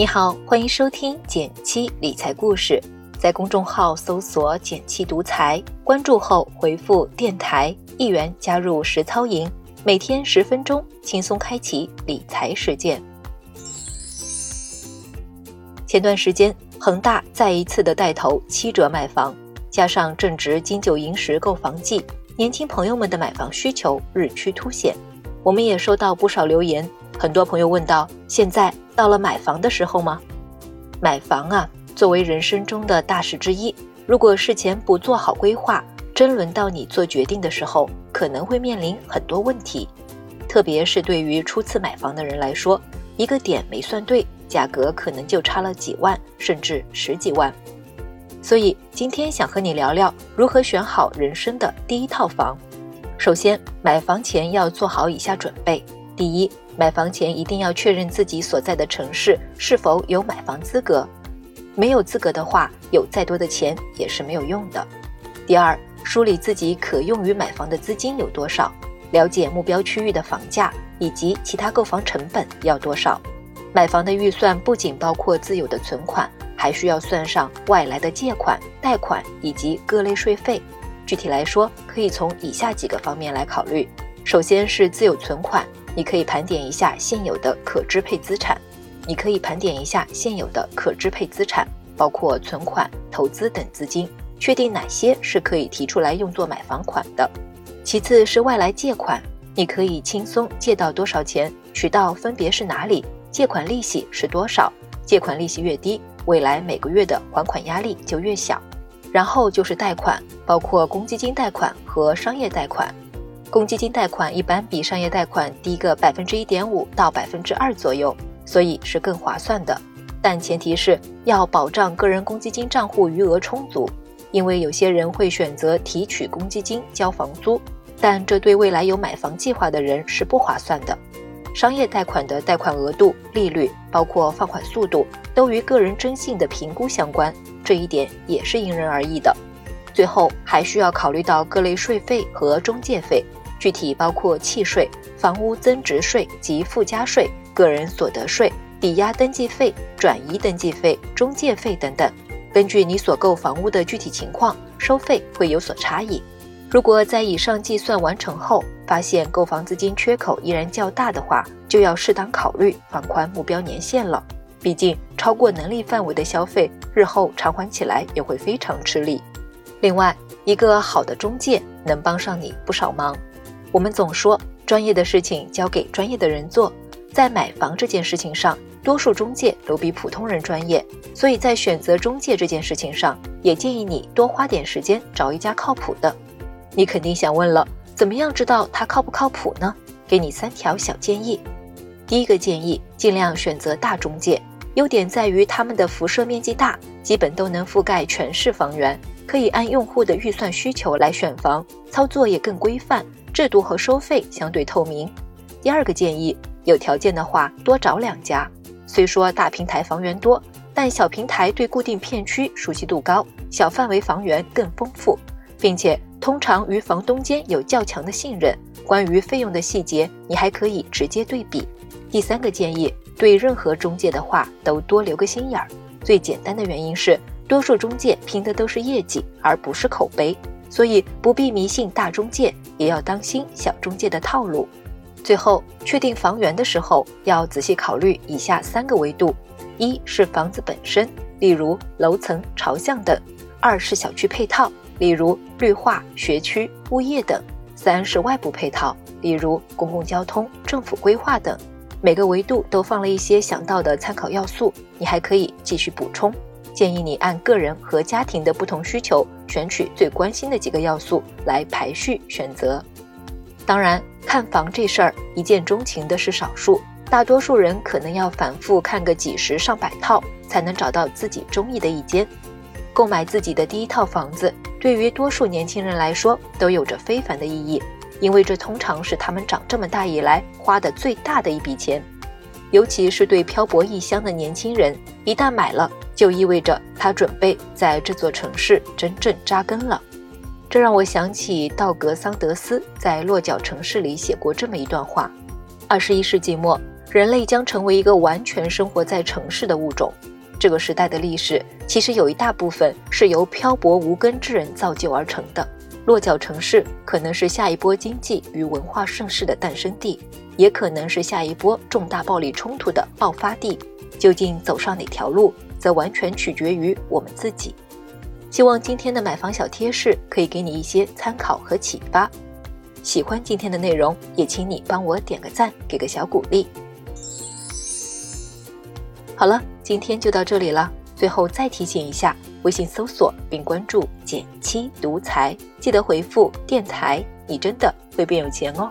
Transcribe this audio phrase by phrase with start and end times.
[0.00, 2.82] 你好，欢迎收听减七理财故事，
[3.18, 9.46] 在公众号搜索“减七独裁，关注后回复“电台”一元加入实操营，
[9.84, 13.02] 每天十分钟，轻松开启理财实践。
[15.86, 19.34] 前段时间，恒大再一次的带头七折卖房，
[19.68, 22.02] 加上正值金九银十购房季，
[22.38, 24.96] 年轻朋友们的买房需求日趋凸显。
[25.42, 26.88] 我们也收到不少留言，
[27.18, 30.20] 很多朋友问到：现在到了买房的时候吗？
[31.00, 33.74] 买房啊，作为人生中的大事之一，
[34.06, 35.82] 如果事前不做好规划，
[36.14, 39.88] 真轮到你做决定的时候，可能会面临很多问题。
[40.46, 42.78] 特别是对于初次买房的人来说，
[43.16, 44.26] 一个点没算对。
[44.46, 47.50] 价格可能就差了几万，甚至十几万，
[48.42, 52.54] 所以今天想和你聊聊如何选好人生的第一套房。
[53.16, 55.82] 首先，买房前要做好以下准备：
[56.14, 61.06] 第一，买房前一定要确认自己所在的城市是否有买房资格，
[61.74, 64.86] 没有资格的话，有再多的钱也是没有用的。
[65.46, 68.72] 第二，梳理自己可用于买房的资金有多少，
[69.10, 73.20] 了解目标区域的房价以及其他购房成本要多少。
[73.72, 80.62] 买房的预算不仅包括自有的存款，还需要算上外来的借款、贷款以及各类税费。
[81.06, 83.88] 具体来说，可以从以下几个方面来考虑。
[84.30, 88.56] 首先是自有存款，你可以盘点一下现有的可支配资产。
[89.04, 97.28] 你可以盘点一下现有的可支配资产，包括存款、投资等资金，确定哪些是可以提出来用作买房款的。
[97.82, 99.20] 其次是外来借款，
[99.52, 103.04] 你可以轻松借到多少钱，渠道分别是哪里？
[103.32, 104.72] 借款利息是多少？
[105.04, 108.62] 借款利息越低，未来每个月的还款压力就越小。
[109.12, 112.94] 然后就是贷款，包括公积金贷款和商业贷款。
[113.50, 119.76] 公积金贷款一般比商业贷款低个百分之一点五到百分之二左右，所以是更划算的。
[120.22, 123.90] 但前提是要保障个人公积金账户余额充足，
[124.30, 127.60] 因为有些人会选择提取公积金交房租，
[128.00, 130.96] 但这对未来有买房计划的人是不划算的。
[131.52, 137.34] 商业贷款的贷款额度、利率，包括放款速度，都与个人征信的评估相关，
[137.64, 139.36] 这一点也是因人而异的。
[139.92, 143.24] 最后还需要考虑到各类税费和中介费，
[143.60, 152.10] 具体包括契税、房屋增值税及附加税、个人所得税、抵押登记费、转移登记费、中介费等等。
[152.52, 156.20] 根据你所购房屋的具体情况，收费会有所差异。
[156.70, 164.22] 如果在以上计算完成后，发现购房资金缺口依然较大的话，就要适当考虑放宽目标年限了。
[164.62, 169.20] 毕竟超过能力范围的消费，日后偿还起来也会非常吃力。
[169.80, 173.16] 另外，一个好的中介能帮上你不少忙。
[173.72, 176.72] 我们总说专业的事情交给专业的人做，
[177.12, 186.14] 在买房这件事情上，多数中介都比普通人专业，所以在选择中介这件事情上，也建议你多花点时间找一家靠谱的。
[186.72, 189.74] 你肯定想问了，怎么样知道它靠不靠谱呢？
[190.08, 191.38] 给你三条小建议。
[192.06, 194.42] 第一个建议，尽量选择大中介，
[194.74, 203.04] 优点在于他们的辐射面积大，基本都能覆盖全市房源，可以按用户的预算需求来选房，操作也更规范，
[203.40, 205.10] 制度和收费相对透明。
[205.62, 208.46] 第二个建议，有条件的话多找两家，
[208.86, 210.42] 虽说大平台房源多，
[210.74, 215.18] 但小平台对固定片区熟悉度高，小范围房源更丰富，
[215.58, 215.98] 并且。
[216.20, 221.66] 通常与房东间有较强的信任，关于费用的细节，你还可以直接对比。
[222.10, 225.66] 第三个建议，对任何中介的话都多留个心眼儿。
[226.04, 227.18] 最简单的原因是，
[227.48, 230.36] 多数中介拼的都是业绩，而不是口碑，
[230.70, 234.66] 所以不必迷信大中介，也要当心小中介的套路。
[235.22, 239.34] 最后，确定房源的时候，要仔细考虑以下三个维度：
[239.76, 241.06] 一是房子本身，
[241.40, 243.14] 例如楼层、朝向等；
[243.60, 244.72] 二是小区配套。
[244.98, 247.40] 例如绿化、学区、物业等；
[247.74, 251.58] 三是外部配套，例如公共交通、政府规划等。
[252.02, 256.30] 每个维度都放了一些想到的参考要素，你还可以继续补充。
[256.74, 262.82] 建议你按个人和家庭的不同需求，选取最关心的几个要素来排序选择。
[263.66, 272.26] 当然，看房这事儿一见钟情的是少数，大多数人可能要反复看个几十上百套，才能找到自己中意的一间。
[272.92, 274.52] 购买自己的第一套房子。
[274.80, 277.82] 对于多数年轻人来说，都有着非凡的意义，
[278.18, 282.02] 因为这通常是他们长这么大以来花的最大的一笔钱。
[282.70, 285.90] 尤其是对漂泊异乡的年轻人，一旦买了，
[286.20, 289.98] 就意味着他准备在这座城市真正扎根了。
[290.68, 295.32] 这让我想起道格·桑德斯在《落脚城市》里写过这么一段话：
[295.88, 296.78] 二十一世纪末，
[297.10, 300.12] 人类将成为一个完全生活在城市的物种。
[300.58, 305.66] 这个时代的历史其实有一大部分是由漂泊无根之人造就而成的。
[306.04, 310.20] 落脚城市可能是下一波经济与文化盛世的诞生地，
[310.58, 313.78] 也可能是下一波重大暴力冲突的爆发地。
[314.18, 317.74] 究竟走上哪条路，则完全取决于我们自己。
[318.50, 322.30] 希望今天的买房小贴士可以给你一些参考和启发。
[323.02, 326.68] 喜欢今天的内容，也请你帮我点个赞，给个小鼓励。
[329.34, 330.92] 好了，今天就到这里了。
[331.16, 338.90] 最后再提醒一下，微信搜索并关注“减七独裁，记得回复“电台”，你真的会变有钱哦。